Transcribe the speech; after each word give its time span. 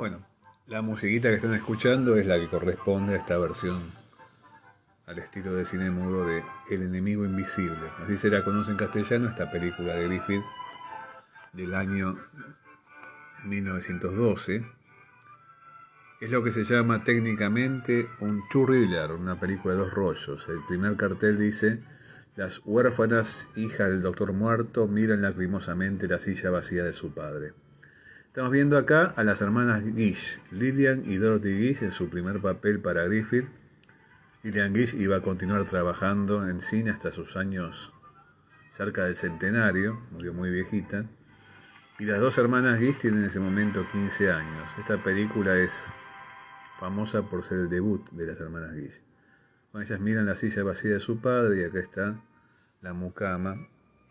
Bueno, 0.00 0.26
la 0.66 0.80
musiquita 0.80 1.28
que 1.28 1.34
están 1.34 1.52
escuchando 1.52 2.16
es 2.16 2.24
la 2.24 2.38
que 2.38 2.48
corresponde 2.48 3.12
a 3.12 3.16
esta 3.18 3.36
versión 3.36 3.92
al 5.04 5.18
estilo 5.18 5.52
de 5.52 5.66
cine 5.66 5.90
mudo 5.90 6.24
de 6.24 6.42
El 6.70 6.84
enemigo 6.84 7.26
invisible. 7.26 7.90
Así 8.02 8.16
se 8.16 8.30
la 8.30 8.42
conoce 8.42 8.70
en 8.70 8.78
castellano 8.78 9.28
esta 9.28 9.50
película 9.50 9.96
de 9.96 10.06
Griffith 10.06 10.42
del 11.52 11.74
año 11.74 12.16
1912. 13.44 14.64
Es 16.22 16.30
lo 16.30 16.42
que 16.42 16.52
se 16.52 16.64
llama 16.64 17.04
técnicamente 17.04 18.08
un 18.20 18.40
two-reeler, 18.48 19.12
una 19.12 19.38
película 19.38 19.74
de 19.74 19.80
dos 19.80 19.92
rollos. 19.92 20.48
El 20.48 20.64
primer 20.66 20.96
cartel 20.96 21.36
dice, 21.38 21.82
las 22.36 22.62
huérfanas 22.64 23.50
hijas 23.54 23.90
del 23.90 24.00
doctor 24.00 24.32
muerto 24.32 24.88
miran 24.88 25.20
lacrimosamente 25.20 26.08
la 26.08 26.18
silla 26.18 26.48
vacía 26.48 26.84
de 26.84 26.94
su 26.94 27.12
padre. 27.12 27.52
Estamos 28.30 28.52
viendo 28.52 28.78
acá 28.78 29.12
a 29.16 29.24
las 29.24 29.40
hermanas 29.40 29.82
Gish, 29.82 30.38
Lillian 30.52 31.02
y 31.04 31.16
Dorothy 31.16 31.50
Gish 31.50 31.82
en 31.82 31.90
su 31.90 32.08
primer 32.08 32.40
papel 32.40 32.78
para 32.78 33.02
Griffith. 33.02 33.48
Lillian 34.44 34.72
Gish 34.72 34.94
iba 34.94 35.16
a 35.16 35.20
continuar 35.20 35.64
trabajando 35.64 36.48
en 36.48 36.60
cine 36.60 36.92
hasta 36.92 37.10
sus 37.10 37.36
años 37.36 37.92
cerca 38.70 39.06
del 39.06 39.16
centenario, 39.16 40.06
murió 40.12 40.32
muy 40.32 40.48
viejita. 40.52 41.06
Y 41.98 42.04
las 42.04 42.20
dos 42.20 42.38
hermanas 42.38 42.78
Gish 42.78 42.98
tienen 42.98 43.22
en 43.22 43.26
ese 43.26 43.40
momento 43.40 43.84
15 43.90 44.30
años. 44.30 44.70
Esta 44.78 45.02
película 45.02 45.56
es 45.56 45.90
famosa 46.78 47.22
por 47.22 47.42
ser 47.42 47.58
el 47.58 47.68
debut 47.68 48.10
de 48.10 48.26
las 48.26 48.38
hermanas 48.38 48.76
Gish. 48.76 49.02
Bueno, 49.72 49.88
ellas 49.88 49.98
miran 49.98 50.26
la 50.26 50.36
silla 50.36 50.62
vacía 50.62 50.92
de 50.92 51.00
su 51.00 51.20
padre 51.20 51.62
y 51.62 51.64
acá 51.64 51.80
está 51.80 52.22
la 52.80 52.92
mucama, 52.92 53.56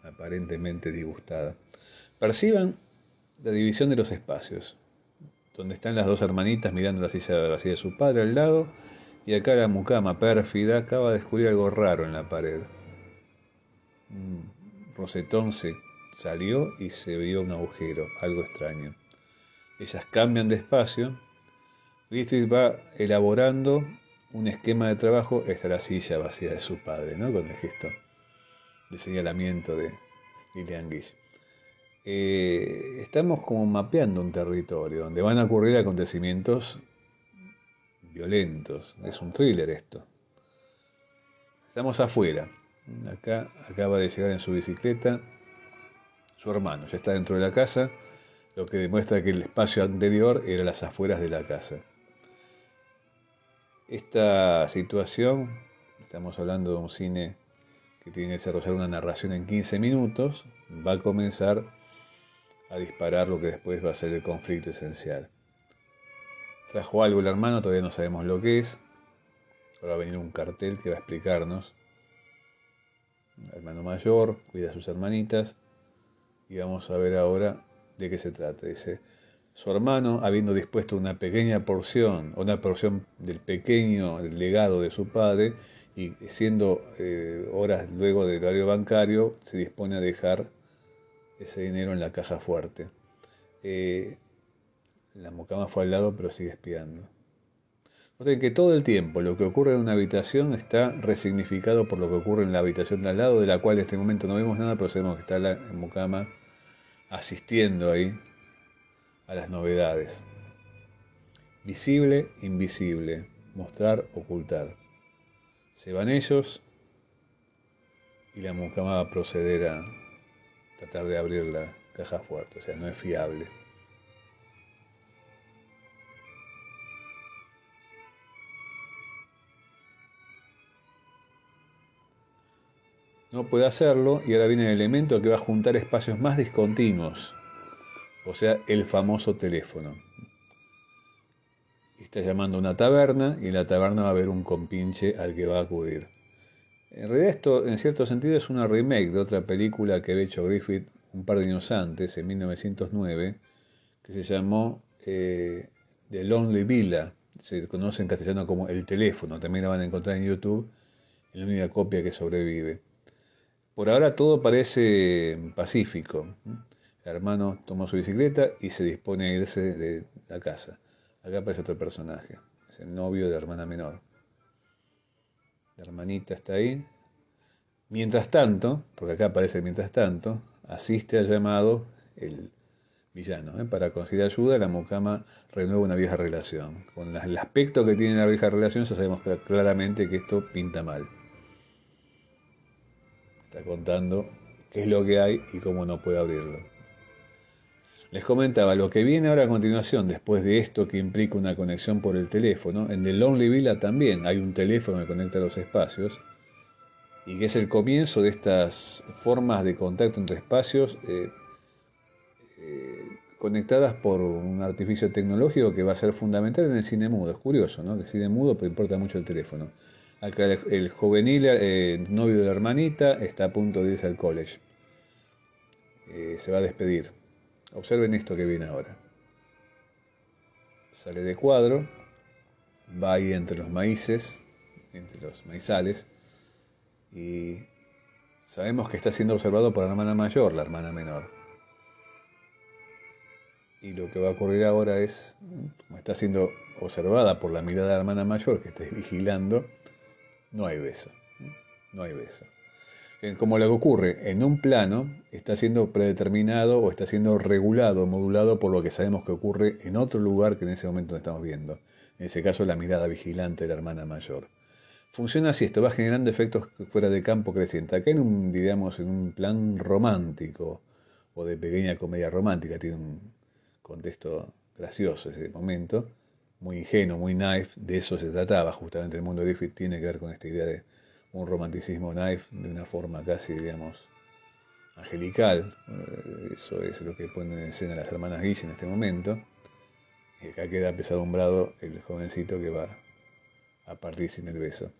aparentemente 0.03 0.91
disgustada. 0.91 1.55
Perciban 2.19 2.75
la 3.43 3.51
división 3.51 3.89
de 3.89 3.95
los 3.95 4.11
espacios, 4.11 4.77
donde 5.55 5.75
están 5.75 5.95
las 5.95 6.05
dos 6.05 6.21
hermanitas 6.21 6.73
mirando 6.73 7.01
la 7.01 7.09
silla 7.09 7.37
vacía 7.47 7.71
de 7.71 7.77
su 7.77 7.97
padre 7.97 8.21
al 8.21 8.35
lado, 8.35 8.67
y 9.25 9.33
acá 9.33 9.55
la 9.55 9.67
mucama 9.67 10.19
pérfida 10.19 10.77
acaba 10.77 11.11
de 11.11 11.19
descubrir 11.19 11.47
algo 11.49 11.69
raro 11.69 12.05
en 12.05 12.13
la 12.13 12.27
pared. 12.27 12.61
Un 14.09 14.51
rosetón 14.95 15.53
se 15.53 15.75
salió 16.13 16.73
y 16.79 16.89
se 16.89 17.17
vio 17.17 17.41
un 17.41 17.51
agujero, 17.51 18.07
algo 18.21 18.41
extraño. 18.41 18.95
Ellas 19.79 20.05
cambian 20.11 20.49
de 20.49 20.55
espacio. 20.55 21.19
Griffith 22.09 22.51
va 22.51 22.75
elaborando 22.97 23.83
un 24.33 24.47
esquema 24.47 24.87
de 24.87 24.95
trabajo. 24.95 25.43
Está 25.47 25.67
la 25.67 25.79
silla 25.79 26.17
vacía 26.17 26.49
de 26.51 26.59
su 26.59 26.77
padre, 26.79 27.15
¿no? 27.15 27.31
Con 27.31 27.47
el 27.47 27.55
gesto 27.55 27.87
de 28.89 28.97
señalamiento 28.97 29.75
de 29.75 29.93
Lilian 30.55 30.89
Gish. 30.89 31.13
Eh, 32.05 32.97
estamos 33.01 33.41
como 33.43 33.65
mapeando 33.65 34.21
un 34.21 34.31
territorio 34.31 35.03
donde 35.03 35.21
van 35.21 35.37
a 35.37 35.43
ocurrir 35.43 35.77
acontecimientos 35.77 36.79
violentos. 38.01 38.95
Es 39.03 39.21
un 39.21 39.31
thriller 39.31 39.69
esto. 39.69 40.05
Estamos 41.67 41.99
afuera. 41.99 42.49
Acá 43.11 43.51
acaba 43.69 43.97
de 43.97 44.09
llegar 44.09 44.31
en 44.31 44.39
su 44.39 44.51
bicicleta 44.51 45.21
su 46.37 46.49
hermano. 46.51 46.87
Ya 46.87 46.97
está 46.97 47.11
dentro 47.11 47.35
de 47.35 47.41
la 47.41 47.51
casa, 47.51 47.91
lo 48.55 48.65
que 48.65 48.77
demuestra 48.77 49.21
que 49.23 49.31
el 49.31 49.41
espacio 49.43 49.83
anterior 49.83 50.43
era 50.47 50.63
las 50.63 50.83
afueras 50.83 51.19
de 51.19 51.29
la 51.29 51.45
casa. 51.45 51.77
Esta 53.87 54.67
situación, 54.69 55.49
estamos 55.99 56.39
hablando 56.39 56.71
de 56.71 56.77
un 56.77 56.89
cine 56.89 57.35
que 58.03 58.11
tiene 58.11 58.29
que 58.29 58.33
desarrollar 58.33 58.71
una 58.71 58.87
narración 58.87 59.33
en 59.33 59.45
15 59.45 59.79
minutos, 59.79 60.45
va 60.85 60.93
a 60.93 60.99
comenzar 60.99 61.65
a 62.69 62.77
disparar 62.77 63.27
lo 63.27 63.39
que 63.39 63.47
después 63.47 63.83
va 63.83 63.91
a 63.91 63.95
ser 63.95 64.13
el 64.13 64.23
conflicto 64.23 64.69
esencial. 64.69 65.29
Trajo 66.71 67.03
algo 67.03 67.19
el 67.19 67.27
hermano, 67.27 67.61
todavía 67.61 67.81
no 67.81 67.91
sabemos 67.91 68.25
lo 68.25 68.41
que 68.41 68.59
es. 68.59 68.79
Ahora 69.81 69.95
va 69.95 69.95
a 69.95 70.05
venir 70.05 70.17
un 70.17 70.31
cartel 70.31 70.79
que 70.81 70.89
va 70.89 70.97
a 70.97 70.99
explicarnos. 70.99 71.73
El 73.37 73.57
hermano 73.57 73.81
mayor 73.81 74.37
cuida 74.51 74.69
a 74.69 74.73
sus 74.73 74.87
hermanitas 74.87 75.55
y 76.49 76.57
vamos 76.57 76.91
a 76.91 76.97
ver 76.97 77.17
ahora 77.17 77.65
de 77.97 78.09
qué 78.09 78.19
se 78.19 78.31
trata. 78.31 78.67
Dice, 78.67 78.99
su 79.53 79.71
hermano, 79.71 80.21
habiendo 80.23 80.53
dispuesto 80.53 80.95
una 80.95 81.17
pequeña 81.17 81.65
porción, 81.65 82.33
una 82.35 82.61
porción 82.61 83.05
del 83.17 83.39
pequeño 83.39 84.19
legado 84.19 84.81
de 84.81 84.91
su 84.91 85.07
padre, 85.07 85.53
y 85.95 86.13
siendo 86.29 86.81
eh, 86.97 87.49
horas 87.51 87.89
luego 87.91 88.25
del 88.25 88.43
horario 88.43 88.67
bancario, 88.67 89.35
se 89.43 89.57
dispone 89.57 89.97
a 89.97 89.99
dejar 89.99 90.47
ese 91.39 91.61
dinero 91.61 91.93
en 91.93 91.99
la 91.99 92.11
caja 92.11 92.39
fuerte. 92.39 92.89
Eh, 93.63 94.17
la 95.15 95.31
mocama 95.31 95.67
fue 95.67 95.83
al 95.83 95.91
lado, 95.91 96.15
pero 96.15 96.29
sigue 96.29 96.49
espiando. 96.49 97.07
Noten 98.19 98.39
que 98.39 98.51
todo 98.51 98.73
el 98.73 98.83
tiempo 98.83 99.21
lo 99.21 99.37
que 99.37 99.45
ocurre 99.45 99.73
en 99.73 99.79
una 99.79 99.93
habitación 99.93 100.53
está 100.53 100.91
resignificado 100.91 101.87
por 101.87 101.99
lo 101.99 102.09
que 102.09 102.15
ocurre 102.15 102.43
en 102.43 102.51
la 102.51 102.59
habitación 102.59 103.01
de 103.01 103.09
al 103.09 103.17
lado, 103.17 103.39
de 103.39 103.47
la 103.47 103.59
cual 103.59 103.77
en 103.77 103.85
este 103.85 103.97
momento 103.97 104.27
no 104.27 104.35
vemos 104.35 104.59
nada, 104.59 104.75
pero 104.75 104.89
sabemos 104.89 105.15
que 105.15 105.21
está 105.21 105.39
la 105.39 105.55
mocama 105.55 106.27
asistiendo 107.09 107.91
ahí 107.91 108.19
a 109.27 109.35
las 109.35 109.49
novedades. 109.49 110.23
Visible, 111.63 112.27
invisible, 112.41 113.29
mostrar, 113.55 114.05
ocultar. 114.13 114.75
Se 115.75 115.93
van 115.93 116.09
ellos 116.09 116.61
y 118.35 118.41
la 118.41 118.51
mucama 118.53 118.95
va 118.95 118.99
a 119.01 119.09
proceder 119.09 119.67
a 119.67 119.98
tratar 120.79 121.05
de 121.05 121.17
abrir 121.17 121.43
la 121.45 121.73
caja 121.93 122.19
fuerte, 122.19 122.59
o 122.59 122.61
sea, 122.61 122.75
no 122.75 122.87
es 122.87 122.95
fiable. 122.95 123.47
No 133.31 133.43
puede 133.43 133.65
hacerlo 133.65 134.23
y 134.25 134.33
ahora 134.33 134.47
viene 134.47 134.67
el 134.67 134.73
elemento 134.73 135.21
que 135.21 135.29
va 135.29 135.35
a 135.35 135.39
juntar 135.39 135.75
espacios 135.75 136.19
más 136.19 136.37
discontinuos, 136.37 137.35
o 138.25 138.33
sea, 138.33 138.59
el 138.67 138.85
famoso 138.85 139.35
teléfono. 139.35 139.95
Está 141.99 142.21
llamando 142.21 142.57
a 142.57 142.59
una 142.61 142.77
taberna 142.77 143.37
y 143.41 143.47
en 143.47 143.53
la 143.53 143.67
taberna 143.67 144.03
va 144.03 144.07
a 144.07 144.11
haber 144.11 144.29
un 144.29 144.43
compinche 144.43 145.15
al 145.17 145.35
que 145.35 145.45
va 145.45 145.59
a 145.59 145.63
acudir. 145.63 146.18
En 146.91 147.07
realidad 147.07 147.29
esto, 147.29 147.67
en 147.67 147.77
cierto 147.77 148.05
sentido, 148.05 148.35
es 148.35 148.49
una 148.49 148.67
remake 148.67 149.11
de 149.11 149.19
otra 149.19 149.41
película 149.41 150.01
que 150.01 150.13
había 150.13 150.23
hecho 150.23 150.45
Griffith 150.45 150.87
un 151.13 151.25
par 151.25 151.37
de 151.37 151.45
años 151.45 151.71
antes, 151.71 152.17
en 152.17 152.27
1909, 152.27 153.35
que 154.03 154.11
se 154.11 154.23
llamó 154.23 154.81
eh, 155.05 155.69
The 156.09 156.23
Lonely 156.23 156.63
Villa. 156.63 157.13
Se 157.39 157.67
conoce 157.67 158.01
en 158.01 158.07
castellano 158.07 158.45
como 158.45 158.67
El 158.67 158.85
Teléfono. 158.85 159.39
También 159.39 159.63
la 159.63 159.69
van 159.69 159.81
a 159.81 159.85
encontrar 159.85 160.17
en 160.17 160.25
YouTube, 160.25 160.69
en 161.33 161.41
la 161.41 161.45
única 161.45 161.69
copia 161.69 162.03
que 162.03 162.11
sobrevive. 162.11 162.81
Por 163.75 163.89
ahora 163.89 164.15
todo 164.15 164.41
parece 164.41 165.53
pacífico. 165.55 166.35
El 166.45 167.15
hermano 167.15 167.59
tomó 167.65 167.87
su 167.87 167.95
bicicleta 167.95 168.49
y 168.59 168.71
se 168.71 168.83
dispone 168.83 169.29
a 169.29 169.33
irse 169.35 169.73
de 169.73 170.03
la 170.27 170.39
casa. 170.39 170.79
Acá 171.23 171.39
aparece 171.39 171.61
otro 171.61 171.77
personaje, 171.77 172.37
es 172.69 172.79
el 172.79 172.93
novio 172.93 173.25
de 173.25 173.31
la 173.31 173.37
hermana 173.37 173.65
menor. 173.65 174.01
La 175.79 175.85
hermanita 175.85 176.33
está 176.33 176.55
ahí. 176.55 176.85
Mientras 177.87 178.27
tanto, 178.27 178.83
porque 178.95 179.13
acá 179.13 179.27
aparece 179.27 179.61
mientras 179.61 179.93
tanto, 179.93 180.41
asiste 180.67 181.17
al 181.17 181.29
llamado 181.29 181.85
el 182.17 182.51
villano. 183.13 183.57
¿eh? 183.61 183.63
Para 183.63 183.91
conseguir 183.93 184.25
ayuda, 184.25 184.57
la 184.57 184.67
mucama 184.67 185.25
renueva 185.53 185.81
una 185.81 185.95
vieja 185.95 186.17
relación. 186.17 186.83
Con 186.93 187.15
el 187.15 187.37
aspecto 187.37 187.85
que 187.85 187.95
tiene 187.95 188.17
la 188.17 188.25
vieja 188.25 188.49
relación, 188.49 188.83
ya 188.83 188.93
sabemos 188.93 189.21
claramente 189.47 190.09
que 190.09 190.17
esto 190.17 190.45
pinta 190.51 190.83
mal. 190.83 191.07
Está 193.45 193.63
contando 193.63 194.29
qué 194.71 194.81
es 194.81 194.87
lo 194.87 195.05
que 195.05 195.21
hay 195.21 195.41
y 195.53 195.59
cómo 195.59 195.85
no 195.85 196.01
puede 196.01 196.19
abrirlo. 196.19 196.59
Les 198.11 198.23
comentaba, 198.23 198.73
lo 198.73 198.89
que 198.89 199.03
viene 199.03 199.29
ahora 199.29 199.43
a 199.43 199.47
continuación, 199.47 200.07
después 200.07 200.43
de 200.43 200.57
esto 200.57 200.87
que 200.87 200.97
implica 200.97 201.37
una 201.37 201.55
conexión 201.55 202.01
por 202.01 202.17
el 202.17 202.27
teléfono, 202.27 202.91
en 202.91 203.03
The 203.03 203.13
Lonely 203.13 203.49
Villa 203.49 203.79
también 203.79 204.25
hay 204.25 204.37
un 204.37 204.53
teléfono 204.53 204.97
que 204.99 205.05
conecta 205.05 205.37
los 205.37 205.57
espacios 205.57 206.19
y 207.27 207.37
que 207.37 207.45
es 207.45 207.55
el 207.55 207.69
comienzo 207.69 208.23
de 208.23 208.29
estas 208.29 209.03
formas 209.13 209.63
de 209.63 209.75
contacto 209.75 210.19
entre 210.19 210.37
espacios 210.37 210.97
eh, 211.07 211.29
eh, 212.57 213.03
conectadas 213.37 213.93
por 213.93 214.21
un 214.21 214.63
artificio 214.63 215.11
tecnológico 215.11 215.75
que 215.75 215.83
va 215.83 215.91
a 215.91 215.95
ser 215.95 216.13
fundamental 216.13 216.65
en 216.65 216.77
el 216.77 216.83
cine 216.83 217.09
mudo. 217.09 217.29
Es 217.29 217.37
curioso, 217.37 217.83
¿no? 217.83 217.95
Que 217.95 218.03
el 218.03 218.09
cine 218.09 218.27
mudo 218.27 218.55
pero 218.55 218.67
importa 218.67 218.97
mucho 218.97 219.19
el 219.19 219.23
teléfono. 219.23 219.69
Acá 220.19 220.45
el, 220.45 220.89
juvenil 220.89 221.43
eh, 221.45 222.03
novio 222.09 222.39
de 222.39 222.45
la 222.45 222.51
hermanita 222.51 223.13
está 223.13 223.45
a 223.45 223.53
punto 223.53 223.83
de 223.83 223.93
irse 223.93 224.07
al 224.07 224.17
college. 224.17 224.59
se 226.39 226.51
va 226.51 226.57
a 226.57 226.61
despedir 226.61 227.18
Observen 227.73 228.13
esto 228.13 228.35
que 228.35 228.45
viene 228.45 228.65
ahora. 228.65 228.95
Sale 230.91 231.21
de 231.21 231.35
cuadro, 231.35 231.87
va 233.01 233.13
ahí 233.13 233.33
entre 233.33 233.57
los 233.57 233.69
maíces, 233.69 234.41
entre 234.93 235.21
los 235.21 235.45
maizales, 235.45 236.05
y 237.13 237.59
sabemos 238.45 238.89
que 238.89 238.97
está 238.97 239.11
siendo 239.11 239.35
observado 239.35 239.73
por 239.73 239.83
la 239.83 239.91
hermana 239.91 240.15
mayor, 240.15 240.53
la 240.53 240.63
hermana 240.63 240.91
menor. 240.91 241.29
Y 243.81 243.93
lo 243.93 244.11
que 244.11 244.19
va 244.19 244.29
a 244.29 244.31
ocurrir 244.31 244.65
ahora 244.65 244.99
es, 244.99 245.37
como 245.87 245.97
está 245.97 246.13
siendo 246.13 246.49
observada 246.81 247.39
por 247.39 247.51
la 247.51 247.61
mirada 247.61 247.87
de 247.87 247.93
la 247.93 247.99
hermana 247.99 248.25
mayor 248.25 248.61
que 248.61 248.69
está 248.69 248.83
vigilando, 248.91 249.65
no 250.51 250.65
hay 250.65 250.79
beso. 250.79 251.11
No 251.93 252.03
hay 252.03 252.13
beso. 252.13 252.45
Eh, 253.21 253.35
como 253.37 253.57
lo 253.57 253.65
que 253.67 253.73
ocurre 253.73 254.31
en 254.31 254.43
un 254.43 254.61
plano, 254.61 255.13
está 255.31 255.55
siendo 255.57 255.91
predeterminado 255.91 256.79
o 256.79 256.89
está 256.89 257.05
siendo 257.05 257.37
regulado, 257.37 258.05
modulado 258.05 258.59
por 258.59 258.71
lo 258.71 258.81
que 258.81 258.91
sabemos 258.91 259.25
que 259.25 259.33
ocurre 259.33 259.77
en 259.81 259.97
otro 259.97 260.21
lugar 260.21 260.57
que 260.57 260.63
en 260.63 260.71
ese 260.71 260.87
momento 260.87 261.13
no 261.13 261.17
estamos 261.17 261.41
viendo. 261.41 261.79
En 262.17 262.27
ese 262.27 262.41
caso, 262.41 262.63
la 262.65 262.77
mirada 262.77 263.07
vigilante 263.07 263.65
de 263.65 263.67
la 263.69 263.73
hermana 263.75 264.05
mayor. 264.05 264.47
Funciona 265.11 265.49
así, 265.49 265.65
esto 265.65 265.81
va 265.81 265.91
generando 265.91 266.29
efectos 266.29 266.69
fuera 266.89 267.09
de 267.09 267.21
campo 267.21 267.53
creciente. 267.53 267.95
Acá 267.95 268.11
en 268.11 268.19
un, 268.19 268.51
digamos, 268.53 268.99
en 268.99 269.09
un 269.09 269.31
plan 269.33 269.77
romántico 269.77 270.81
o 271.33 271.45
de 271.45 271.57
pequeña 271.57 271.97
comedia 271.97 272.29
romántica, 272.29 272.79
tiene 272.79 272.95
un 272.97 273.33
contexto 273.81 274.53
gracioso 274.77 275.29
ese 275.29 275.49
momento, 275.49 276.09
muy 276.61 276.79
ingenuo, 276.79 277.17
muy 277.17 277.33
knife, 277.35 277.71
de 277.75 277.97
eso 277.97 278.17
se 278.17 278.29
trataba 278.29 278.71
justamente 278.71 279.17
el 279.17 279.23
mundo 279.23 279.41
de 279.41 279.49
Griffith, 279.49 279.73
tiene 279.75 279.99
que 279.99 280.05
ver 280.05 280.19
con 280.19 280.31
esta 280.31 280.47
idea 280.47 280.65
de 280.65 280.83
un 281.33 281.47
romanticismo 281.47 282.11
knife 282.11 282.45
de 282.51 282.69
una 282.69 282.85
forma 282.85 283.23
casi, 283.23 283.53
digamos, 283.53 283.97
angelical. 284.95 285.75
Eh, 285.87 286.53
eso 286.53 286.81
es 286.83 287.01
lo 287.01 287.15
que 287.15 287.27
ponen 287.27 287.59
en 287.59 287.69
escena 287.69 287.95
las 287.95 288.11
hermanas 288.11 288.41
Guille 288.41 288.63
en 288.63 288.71
este 288.71 288.85
momento. 288.85 289.39
Y 290.41 290.47
acá 290.47 290.69
queda 290.69 290.95
pesadumbrado 290.95 291.73
el 291.81 292.01
jovencito 292.01 292.59
que 292.59 292.69
va 292.69 292.97
a 293.85 293.95
partir 293.95 294.29
sin 294.29 294.47
el 294.47 294.57
beso. 294.57 294.91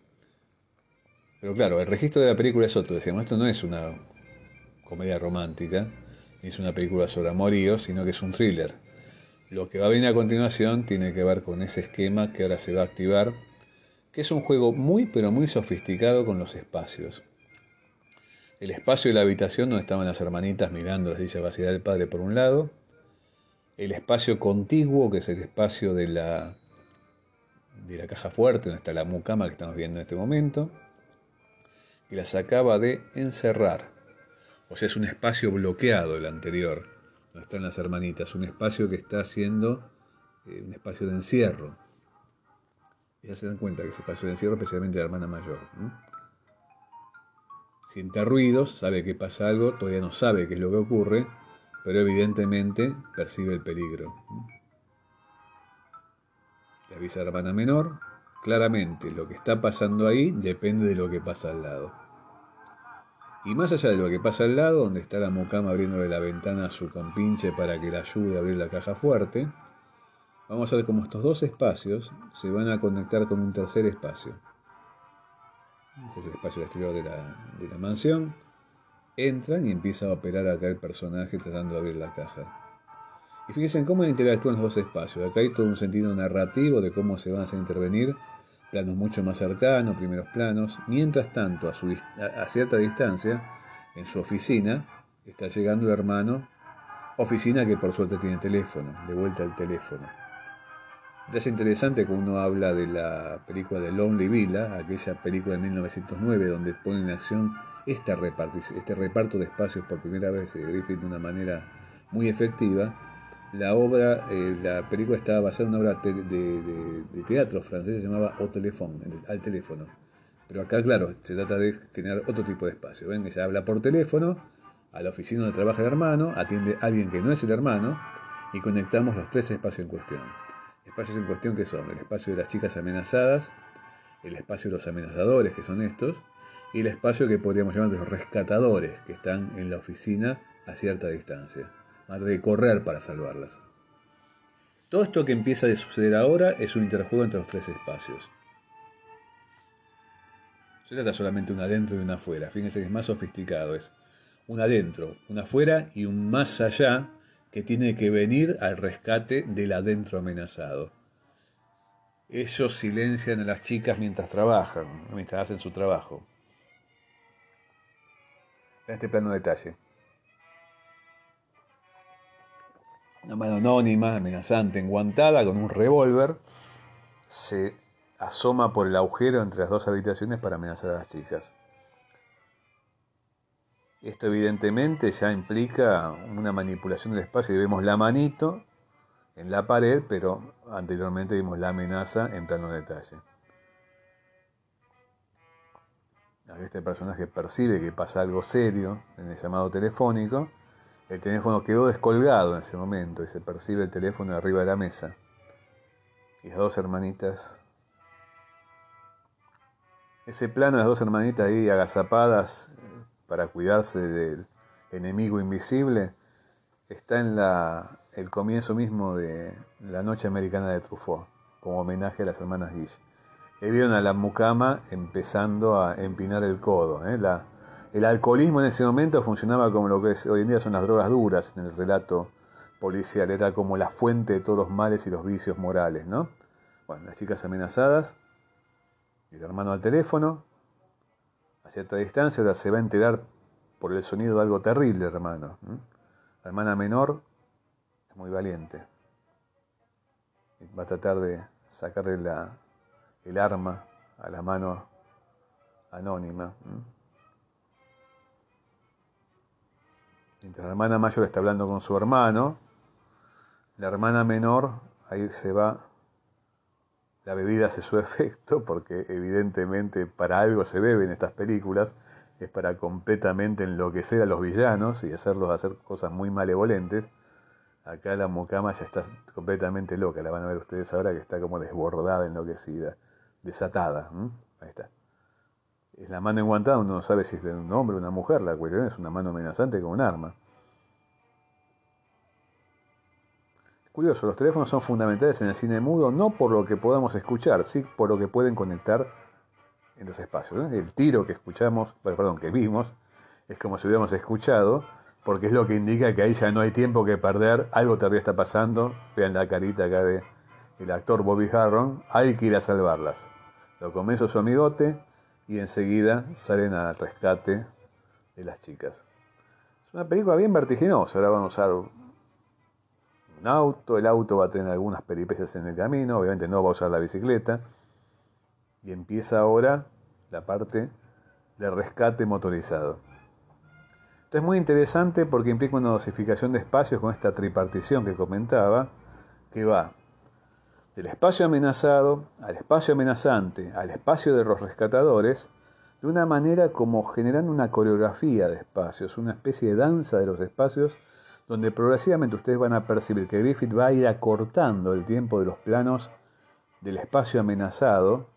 Pero 1.39 1.53
claro, 1.53 1.79
el 1.79 1.87
registro 1.87 2.21
de 2.21 2.27
la 2.27 2.35
película 2.35 2.65
es 2.65 2.75
otro. 2.75 2.95
Decíamos, 2.95 3.23
esto 3.23 3.37
no 3.37 3.47
es 3.47 3.63
una 3.63 3.97
comedia 4.83 5.17
romántica, 5.17 5.87
ni 6.43 6.49
es 6.49 6.59
una 6.59 6.73
película 6.73 7.07
sobre 7.07 7.29
amorío, 7.29 7.77
sino 7.77 8.03
que 8.03 8.09
es 8.09 8.21
un 8.21 8.31
thriller. 8.31 8.75
Lo 9.49 9.69
que 9.69 9.79
va 9.79 9.85
a 9.85 9.89
venir 9.89 10.07
a 10.07 10.13
continuación 10.13 10.85
tiene 10.85 11.13
que 11.13 11.23
ver 11.23 11.41
con 11.41 11.61
ese 11.61 11.81
esquema 11.81 12.33
que 12.33 12.43
ahora 12.43 12.57
se 12.57 12.73
va 12.73 12.81
a 12.81 12.85
activar 12.85 13.33
que 14.11 14.21
es 14.21 14.31
un 14.31 14.41
juego 14.41 14.71
muy 14.71 15.05
pero 15.05 15.31
muy 15.31 15.47
sofisticado 15.47 16.25
con 16.25 16.39
los 16.39 16.55
espacios. 16.55 17.23
El 18.59 18.71
espacio 18.71 19.09
de 19.09 19.15
la 19.15 19.21
habitación 19.21 19.69
donde 19.69 19.81
estaban 19.81 20.05
las 20.05 20.19
hermanitas 20.19 20.71
mirando 20.71 21.11
la 21.11 21.17
silla 21.17 21.41
vacía 21.41 21.71
del 21.71 21.81
padre 21.81 22.07
por 22.07 22.19
un 22.19 22.35
lado, 22.35 22.71
el 23.77 23.93
espacio 23.93 24.39
contiguo, 24.39 25.09
que 25.09 25.19
es 25.19 25.29
el 25.29 25.39
espacio 25.39 25.93
de 25.93 26.07
la, 26.09 26.53
de 27.87 27.97
la 27.97 28.07
caja 28.07 28.29
fuerte, 28.29 28.65
donde 28.65 28.79
está 28.79 28.91
la 28.91 29.05
mucama 29.05 29.45
que 29.45 29.53
estamos 29.53 29.77
viendo 29.77 29.99
en 29.99 30.01
este 30.01 30.17
momento, 30.17 30.69
y 32.09 32.15
las 32.15 32.35
acaba 32.35 32.77
de 32.77 33.01
encerrar. 33.15 33.89
O 34.67 34.75
sea, 34.75 34.87
es 34.87 34.97
un 34.97 35.05
espacio 35.05 35.49
bloqueado 35.51 36.17
el 36.17 36.25
anterior, 36.25 36.87
donde 37.33 37.45
están 37.45 37.63
las 37.63 37.77
hermanitas, 37.77 38.35
un 38.35 38.43
espacio 38.43 38.89
que 38.89 38.97
está 38.97 39.21
haciendo 39.21 39.89
eh, 40.45 40.61
un 40.65 40.73
espacio 40.73 41.07
de 41.07 41.13
encierro. 41.13 41.77
Ya 43.21 43.35
se 43.35 43.47
dan 43.47 43.57
cuenta 43.57 43.83
que 43.83 43.91
se 43.91 44.01
pasó 44.01 44.25
de 44.25 44.33
encierro, 44.33 44.55
especialmente 44.55 44.97
la 44.97 45.05
hermana 45.05 45.27
mayor. 45.27 45.59
Siente 47.89 48.23
ruidos, 48.23 48.77
sabe 48.77 49.03
que 49.03 49.15
pasa 49.15 49.47
algo, 49.47 49.73
todavía 49.73 49.99
no 49.99 50.11
sabe 50.11 50.47
qué 50.47 50.53
es 50.53 50.59
lo 50.59 50.69
que 50.69 50.77
ocurre, 50.77 51.27
pero 51.83 51.99
evidentemente 51.99 52.95
percibe 53.15 53.55
el 53.55 53.61
peligro. 53.61 54.13
Le 56.89 56.95
avisa 56.95 57.19
a 57.19 57.23
la 57.23 57.29
hermana 57.29 57.51
menor, 57.51 57.99
claramente 58.43 59.11
lo 59.11 59.27
que 59.27 59.33
está 59.33 59.59
pasando 59.59 60.07
ahí 60.07 60.31
depende 60.31 60.87
de 60.87 60.95
lo 60.95 61.09
que 61.09 61.19
pasa 61.19 61.49
al 61.49 61.63
lado. 61.63 61.91
Y 63.45 63.55
más 63.55 63.71
allá 63.71 63.89
de 63.89 63.97
lo 63.97 64.09
que 64.09 64.19
pasa 64.19 64.43
al 64.43 64.55
lado, 64.55 64.83
donde 64.83 64.99
está 64.99 65.17
la 65.17 65.29
mucama 65.29 65.71
abriéndole 65.71 66.07
la 66.07 66.19
ventana 66.19 66.65
a 66.65 66.69
su 66.69 66.89
compinche 66.89 67.51
para 67.51 67.79
que 67.81 67.89
la 67.89 67.99
ayude 67.99 68.35
a 68.35 68.39
abrir 68.39 68.57
la 68.57 68.69
caja 68.69 68.95
fuerte, 68.95 69.47
Vamos 70.49 70.73
a 70.73 70.77
ver 70.77 70.85
cómo 70.85 71.03
estos 71.03 71.21
dos 71.21 71.43
espacios 71.43 72.11
se 72.33 72.49
van 72.49 72.71
a 72.71 72.81
conectar 72.81 73.27
con 73.27 73.39
un 73.39 73.53
tercer 73.53 73.85
espacio. 73.85 74.33
Este 76.07 76.21
es 76.21 76.25
el 76.25 76.31
espacio 76.31 76.63
exterior 76.63 76.91
de 76.91 77.03
la, 77.03 77.77
mansión. 77.77 78.33
Entran 79.15 79.67
y 79.67 79.71
empieza 79.71 80.07
a 80.07 80.13
operar 80.13 80.47
acá 80.47 80.65
el 80.65 80.77
personaje 80.77 81.37
tratando 81.37 81.75
de 81.75 81.79
abrir 81.79 81.95
la 81.97 82.15
caja. 82.15 82.81
Y 83.47 83.53
fíjense 83.53 83.85
cómo 83.85 84.03
interactúan 84.03 84.55
los 84.55 84.63
dos 84.63 84.77
espacios. 84.77 85.29
Acá 85.29 85.41
hay 85.41 85.53
todo 85.53 85.67
un 85.67 85.77
sentido 85.77 86.15
narrativo 86.15 86.81
de 86.81 86.91
cómo 86.91 87.19
se 87.19 87.31
van 87.31 87.41
a 87.41 87.43
hacer 87.43 87.59
intervenir 87.59 88.15
planos 88.71 88.95
mucho 88.95 89.21
más 89.21 89.37
cercanos, 89.37 89.97
primeros 89.97 90.29
planos. 90.29 90.79
Mientras 90.87 91.31
tanto, 91.31 91.67
a, 91.67 91.71
a 92.41 92.49
cierta 92.49 92.77
distancia, 92.77 93.43
en 93.95 94.07
su 94.07 94.19
oficina, 94.19 94.87
está 95.25 95.47
llegando 95.47 95.85
el 95.85 95.91
hermano. 95.91 96.47
Oficina 97.17 97.67
que 97.67 97.77
por 97.77 97.93
suerte 97.93 98.17
tiene 98.17 98.37
teléfono, 98.37 98.95
de 99.07 99.13
vuelta 99.13 99.43
al 99.43 99.55
teléfono. 99.55 100.07
Es 101.31 101.45
interesante 101.45 102.07
que 102.07 102.11
uno 102.11 102.39
habla 102.39 102.73
de 102.73 102.87
la 102.87 103.45
película 103.45 103.79
de 103.79 103.91
Lonely 103.91 104.27
Villa, 104.27 104.75
aquella 104.75 105.13
película 105.21 105.57
de 105.57 105.61
1909 105.61 106.47
donde 106.47 106.73
pone 106.73 107.01
en 107.01 107.11
acción 107.11 107.53
este 107.85 108.15
reparto 108.15 109.37
de 109.37 109.43
espacios 109.43 109.85
por 109.85 110.01
primera 110.01 110.31
vez 110.31 110.51
de 110.55 110.63
Griffith 110.63 110.99
de 110.99 111.05
una 111.05 111.19
manera 111.19 111.71
muy 112.11 112.29
efectiva. 112.29 112.95
La 113.53 113.75
obra, 113.75 114.25
eh, 114.31 114.57
la 114.63 114.89
película 114.89 115.17
estaba 115.17 115.41
basada 115.41 115.69
en 115.69 115.75
una 115.75 115.91
obra 115.91 116.01
de, 116.03 117.23
teatro 117.27 117.61
francés 117.61 118.01
llamaba 118.01 118.35
Au 118.39 118.47
téléphone, 118.47 118.99
al 119.27 119.39
teléfono. 119.39 119.85
Pero 120.47 120.63
acá, 120.63 120.81
claro, 120.81 121.13
se 121.21 121.35
trata 121.35 121.57
de 121.59 121.79
generar 121.93 122.23
otro 122.25 122.43
tipo 122.43 122.65
de 122.65 122.71
espacio. 122.71 123.07
Ven, 123.07 123.27
ella 123.27 123.43
habla 123.43 123.65
por 123.65 123.81
teléfono 123.81 124.35
a 124.91 125.03
la 125.03 125.11
oficina 125.11 125.41
donde 125.41 125.55
trabaja 125.55 125.83
el 125.83 125.89
hermano, 125.89 126.33
atiende 126.35 126.79
a 126.81 126.87
alguien 126.87 127.11
que 127.11 127.21
no 127.21 127.31
es 127.31 127.43
el 127.43 127.51
hermano 127.51 127.99
y 128.51 128.61
conectamos 128.61 129.15
los 129.15 129.29
tres 129.29 129.51
espacios 129.51 129.85
en 129.85 129.89
cuestión 129.89 130.48
espacios 130.89 131.17
en 131.17 131.25
cuestión 131.25 131.55
que 131.55 131.65
son 131.65 131.89
el 131.89 131.97
espacio 131.97 132.35
de 132.35 132.41
las 132.41 132.51
chicas 132.51 132.75
amenazadas, 132.77 133.51
el 134.23 134.35
espacio 134.35 134.69
de 134.69 134.77
los 134.77 134.87
amenazadores, 134.87 135.53
que 135.53 135.63
son 135.63 135.81
estos, 135.81 136.21
y 136.73 136.81
el 136.81 136.87
espacio 136.87 137.27
que 137.27 137.39
podríamos 137.39 137.73
llamar 137.73 137.89
de 137.89 137.97
los 137.97 138.09
rescatadores, 138.09 138.99
que 139.01 139.13
están 139.13 139.57
en 139.57 139.69
la 139.69 139.77
oficina 139.77 140.41
a 140.67 140.75
cierta 140.75 141.07
distancia. 141.07 141.71
Van 142.07 142.21
a 142.21 142.25
que 142.25 142.41
correr 142.41 142.83
para 142.83 142.99
salvarlas. 142.99 143.61
Todo 144.89 145.03
esto 145.03 145.23
que 145.23 145.31
empieza 145.31 145.67
a 145.67 145.75
suceder 145.75 146.15
ahora 146.15 146.51
es 146.51 146.75
un 146.75 146.83
interjuego 146.83 147.23
entre 147.23 147.39
los 147.39 147.49
tres 147.49 147.67
espacios. 147.69 148.29
Se 150.87 150.95
trata 150.95 151.13
solamente 151.13 151.53
un 151.53 151.59
adentro 151.59 151.95
y 151.95 151.99
un 151.99 152.09
afuera. 152.09 152.49
Fíjense 152.49 152.79
que 152.79 152.85
es 152.85 152.91
más 152.91 153.05
sofisticado. 153.05 153.75
Es 153.75 153.91
un 154.47 154.59
adentro, 154.59 155.15
un 155.29 155.37
afuera 155.37 155.89
y 155.93 156.05
un 156.05 156.31
más 156.31 156.59
allá 156.61 157.09
que 157.51 157.63
tiene 157.63 157.95
que 157.95 158.09
venir 158.09 158.57
al 158.61 158.77
rescate 158.77 159.43
del 159.43 159.73
adentro 159.73 160.19
amenazado. 160.19 160.91
Ellos 162.29 162.75
silencian 162.75 163.39
a 163.39 163.43
las 163.43 163.63
chicas 163.63 163.97
mientras 163.97 164.29
trabajan, 164.29 165.07
mientras 165.13 165.43
hacen 165.43 165.59
su 165.59 165.71
trabajo. 165.71 166.23
Este 168.87 169.09
plano 169.09 169.31
detalle. 169.31 169.75
Una 173.23 173.35
mano 173.35 173.55
anónima, 173.55 174.15
amenazante, 174.15 174.79
enguantada, 174.79 175.43
con 175.43 175.57
un 175.57 175.69
revólver, 175.69 176.37
se 177.27 177.75
asoma 178.17 178.73
por 178.73 178.87
el 178.87 178.95
agujero 178.95 179.41
entre 179.41 179.61
las 179.61 179.69
dos 179.69 179.87
habitaciones 179.87 180.39
para 180.39 180.55
amenazar 180.55 180.91
a 180.91 180.99
las 180.99 181.09
chicas. 181.09 181.53
Esto 184.01 184.27
evidentemente 184.27 185.11
ya 185.11 185.31
implica 185.31 186.11
una 186.11 186.53
manipulación 186.53 187.13
del 187.13 187.23
espacio 187.23 187.53
y 187.53 187.57
vemos 187.57 187.83
la 187.83 187.97
manito 187.97 188.63
en 189.35 189.51
la 189.51 189.67
pared, 189.67 190.03
pero 190.07 190.53
anteriormente 190.71 191.35
vimos 191.35 191.59
la 191.59 191.69
amenaza 191.69 192.27
en 192.33 192.47
plano 192.47 192.71
detalle. 192.71 193.17
Este 196.61 196.81
personaje 196.81 197.27
percibe 197.27 197.79
que 197.79 197.91
pasa 197.91 198.21
algo 198.21 198.41
serio 198.41 199.03
en 199.17 199.27
el 199.29 199.41
llamado 199.41 199.69
telefónico. 199.69 200.49
El 201.07 201.21
teléfono 201.21 201.63
quedó 201.63 201.87
descolgado 201.87 202.55
en 202.55 202.63
ese 202.63 202.75
momento 202.75 203.23
y 203.23 203.27
se 203.27 203.39
percibe 203.39 203.83
el 203.83 203.89
teléfono 203.89 204.35
arriba 204.35 204.61
de 204.61 204.65
la 204.65 204.75
mesa. 204.75 205.15
Y 206.43 206.49
las 206.49 206.57
dos 206.57 206.77
hermanitas. 206.77 207.55
Ese 210.25 210.49
plano 210.49 210.77
de 210.77 210.83
las 210.83 210.87
dos 210.87 211.01
hermanitas 211.01 211.47
ahí 211.47 211.69
agazapadas 211.69 212.71
para 213.29 213.47
cuidarse 213.47 213.99
del 213.99 214.47
enemigo 214.91 215.39
invisible 215.39 216.13
está 216.89 217.19
en 217.19 217.35
la, 217.35 217.99
el 218.13 218.29
comienzo 218.31 218.73
mismo 218.73 219.15
de 219.15 219.55
la 219.79 220.01
Noche 220.01 220.27
Americana 220.27 220.71
de 220.71 220.81
Truffaut, 220.81 221.27
como 221.59 221.79
homenaje 221.79 222.23
a 222.23 222.25
las 222.25 222.41
hermanas 222.41 222.73
Guille. 222.73 222.89
Y 223.61 223.69
vieron 223.69 223.93
a 223.93 224.01
la 224.01 224.13
mucama 224.13 224.81
empezando 224.89 225.81
a 225.81 225.95
empinar 225.95 226.43
el 226.43 226.59
codo. 226.59 227.07
¿eh? 227.07 227.19
El 227.93 228.05
alcoholismo 228.05 228.61
en 228.61 228.67
ese 228.67 228.83
momento 228.83 229.21
funcionaba 229.21 229.71
como 229.71 229.87
lo 229.87 230.01
que 230.01 230.15
hoy 230.27 230.41
en 230.41 230.47
día 230.47 230.59
son 230.59 230.73
las 230.73 230.81
drogas 230.81 231.09
duras 231.09 231.53
en 231.55 231.65
el 231.65 231.75
relato 231.75 232.29
policial, 232.79 233.29
era 233.29 233.53
como 233.53 233.77
la 233.77 233.89
fuente 233.89 234.33
de 234.33 234.39
todos 234.39 234.57
los 234.57 234.69
males 234.69 235.05
y 235.05 235.09
los 235.09 235.23
vicios 235.23 235.57
morales, 235.57 236.07
¿no? 236.07 236.29
Bueno, 236.87 237.05
las 237.05 237.17
chicas 237.17 237.43
amenazadas, 237.45 238.13
el 239.31 239.43
hermano 239.43 239.73
al 239.73 239.81
teléfono, 239.81 240.45
a 241.69 241.71
cierta 241.71 241.97
distancia, 241.97 242.41
ahora 242.41 242.55
se 242.55 242.71
va 242.71 242.77
a 242.77 242.79
enterar 242.79 243.21
por 243.77 243.93
el 243.93 244.03
sonido 244.03 244.35
de 244.37 244.41
algo 244.41 244.59
terrible, 244.59 245.05
hermano. 245.05 245.59
La 246.43 246.49
hermana 246.49 246.75
menor 246.75 247.21
es 248.09 248.17
muy 248.17 248.31
valiente. 248.31 248.83
Va 250.77 250.83
a 250.83 250.85
tratar 250.87 251.19
de 251.19 251.41
sacarle 251.69 252.17
la, 252.17 252.49
el 253.23 253.37
arma 253.37 253.83
a 254.17 254.29
la 254.29 254.41
mano 254.41 254.87
anónima. 255.91 256.53
Mientras 260.41 260.65
la 260.65 260.71
hermana 260.71 260.97
mayor 260.97 261.25
está 261.25 261.39
hablando 261.39 261.67
con 261.67 261.81
su 261.81 261.95
hermano, 261.95 262.57
la 263.77 263.87
hermana 263.87 264.23
menor, 264.23 264.71
ahí 265.09 265.29
se 265.29 265.51
va, 265.51 265.81
la 267.25 267.33
bebida 267.33 267.67
hace 267.67 267.81
su 267.81 267.99
efecto, 267.99 268.63
porque 268.65 269.05
evidentemente 269.09 270.05
para 270.05 270.39
algo 270.39 270.65
se 270.65 270.79
bebe 270.79 271.05
en 271.05 271.11
estas 271.11 271.31
películas, 271.33 271.93
es 272.39 272.49
para 272.49 272.77
completamente 272.77 273.63
enloquecer 273.63 274.21
a 274.21 274.25
los 274.25 274.39
villanos 274.39 275.03
y 275.03 275.11
hacerlos 275.11 275.51
hacer 275.51 275.75
cosas 275.83 276.11
muy 276.11 276.31
malevolentes. 276.31 277.05
Acá 277.83 278.15
la 278.15 278.27
mucama 278.27 278.71
ya 278.71 278.85
está 278.85 279.03
completamente 279.33 279.97
loca, 279.97 280.21
la 280.21 280.31
van 280.31 280.43
a 280.43 280.47
ver 280.47 280.57
ustedes 280.57 280.93
ahora 280.93 281.11
que 281.11 281.17
está 281.17 281.39
como 281.39 281.59
desbordada, 281.59 282.25
enloquecida, 282.25 282.95
desatada. 283.41 284.09
Ahí 284.61 284.69
está. 284.69 284.89
Es 285.97 286.09
la 286.09 286.21
mano 286.21 286.39
enguantada, 286.39 286.77
uno 286.77 286.93
no 286.95 287.01
sabe 287.01 287.25
si 287.25 287.35
es 287.35 287.43
de 287.43 287.53
un 287.53 287.71
hombre 287.73 287.95
o 287.95 287.99
una 287.99 288.09
mujer, 288.09 288.41
la 288.41 288.55
cuestión 288.55 288.87
es 288.87 288.97
una 288.97 289.09
mano 289.09 289.31
amenazante 289.31 289.81
con 289.81 289.91
un 289.91 290.01
arma. 290.01 290.35
Curioso, 293.99 294.27
los 294.27 294.37
teléfonos 294.37 294.69
son 294.69 294.79
fundamentales 294.79 295.41
en 295.41 295.49
el 295.49 295.55
cine 295.55 295.81
mudo, 295.81 296.09
no 296.09 296.29
por 296.29 296.51
lo 296.51 296.63
que 296.63 296.77
podamos 296.77 297.13
escuchar, 297.15 297.65
sí 297.65 297.85
por 297.97 298.07
lo 298.07 298.17
que 298.17 298.29
pueden 298.29 298.55
conectar 298.55 299.05
en 299.97 300.07
los 300.07 300.17
espacios. 300.19 300.71
El 300.71 300.93
tiro 300.93 301.27
que 301.27 301.33
escuchamos, 301.33 301.93
perdón, 302.01 302.37
que 302.37 302.49
vimos, 302.49 302.87
es 303.49 303.57
como 303.57 303.77
si 303.77 303.87
hubiéramos 303.87 304.13
escuchado, 304.13 304.85
porque 305.25 305.47
es 305.47 305.51
lo 305.51 305.67
que 305.67 305.75
indica 305.75 306.15
que 306.15 306.21
ahí 306.21 306.33
ya 306.33 306.49
no 306.53 306.61
hay 306.61 306.71
tiempo 306.71 307.03
que 307.03 307.17
perder, 307.17 307.67
algo 307.73 307.97
todavía 307.97 308.19
está 308.19 308.33
pasando, 308.37 308.95
vean 309.17 309.33
la 309.33 309.49
carita 309.49 309.83
acá 309.83 310.01
de 310.01 310.23
el 310.79 310.91
actor 310.91 311.21
Bobby 311.21 311.49
Harron, 311.51 312.01
hay 312.09 312.37
que 312.37 312.45
ir 312.45 312.55
a 312.55 312.61
salvarlas. 312.61 313.17
Lo 313.81 313.91
comienza 313.91 314.29
su 314.29 314.39
amigote 314.39 314.97
y 315.45 315.59
enseguida 315.59 316.23
salen 316.35 316.73
al 316.73 316.95
rescate 316.95 317.65
de 318.37 318.43
las 318.45 318.61
chicas. 318.61 319.03
Es 319.89 319.93
una 319.93 320.07
película 320.07 320.37
bien 320.37 320.53
vertiginosa, 320.53 321.19
ahora 321.19 321.31
vamos 321.31 321.59
a 321.59 321.67
usar 321.67 321.91
un 323.41 323.47
auto, 323.47 323.97
el 323.97 324.05
auto 324.05 324.37
va 324.37 324.45
a 324.45 324.49
tener 324.49 324.71
algunas 324.71 325.01
peripecias 325.01 325.55
en 325.55 325.67
el 325.67 325.75
camino, 325.75 326.19
obviamente 326.19 326.47
no 326.47 326.61
va 326.63 326.69
a 326.69 326.71
usar 326.73 326.91
la 326.91 326.99
bicicleta, 326.99 327.61
y 328.83 328.91
empieza 328.91 329.39
ahora 329.39 329.85
la 330.31 330.45
parte 330.45 330.89
de 331.57 331.69
rescate 331.69 332.25
motorizado. 332.25 332.97
Esto 334.25 334.37
es 334.37 334.43
muy 334.43 334.57
interesante 334.57 335.25
porque 335.25 335.49
implica 335.49 335.77
una 335.77 335.89
dosificación 335.89 336.51
de 336.51 336.59
espacios 336.59 337.01
con 337.01 337.13
esta 337.13 337.33
tripartición 337.33 338.05
que 338.05 338.13
comentaba, 338.13 338.89
que 339.51 339.65
va 339.65 339.91
del 340.95 341.07
espacio 341.07 341.45
amenazado 341.45 342.25
al 342.41 342.57
espacio 342.57 342.93
amenazante, 342.93 343.71
al 343.73 343.89
espacio 343.89 344.35
de 344.35 344.43
los 344.43 344.59
rescatadores, 344.59 345.49
de 346.01 346.07
una 346.07 346.25
manera 346.25 346.71
como 346.71 347.03
generando 347.03 347.51
una 347.51 347.71
coreografía 347.71 348.47
de 348.47 348.57
espacios, 348.57 349.17
una 349.17 349.31
especie 349.31 349.69
de 349.69 349.75
danza 349.75 350.17
de 350.17 350.25
los 350.25 350.39
espacios, 350.39 350.97
donde 351.49 351.71
progresivamente 351.71 352.35
ustedes 352.35 352.59
van 352.59 352.73
a 352.73 352.85
percibir 352.85 353.27
que 353.27 353.39
Griffith 353.39 353.75
va 353.75 353.87
a 353.87 353.91
ir 353.91 354.07
acortando 354.07 354.93
el 354.93 355.03
tiempo 355.03 355.39
de 355.39 355.47
los 355.47 355.57
planos 355.57 356.11
del 356.79 356.97
espacio 356.97 357.39
amenazado 357.39 358.27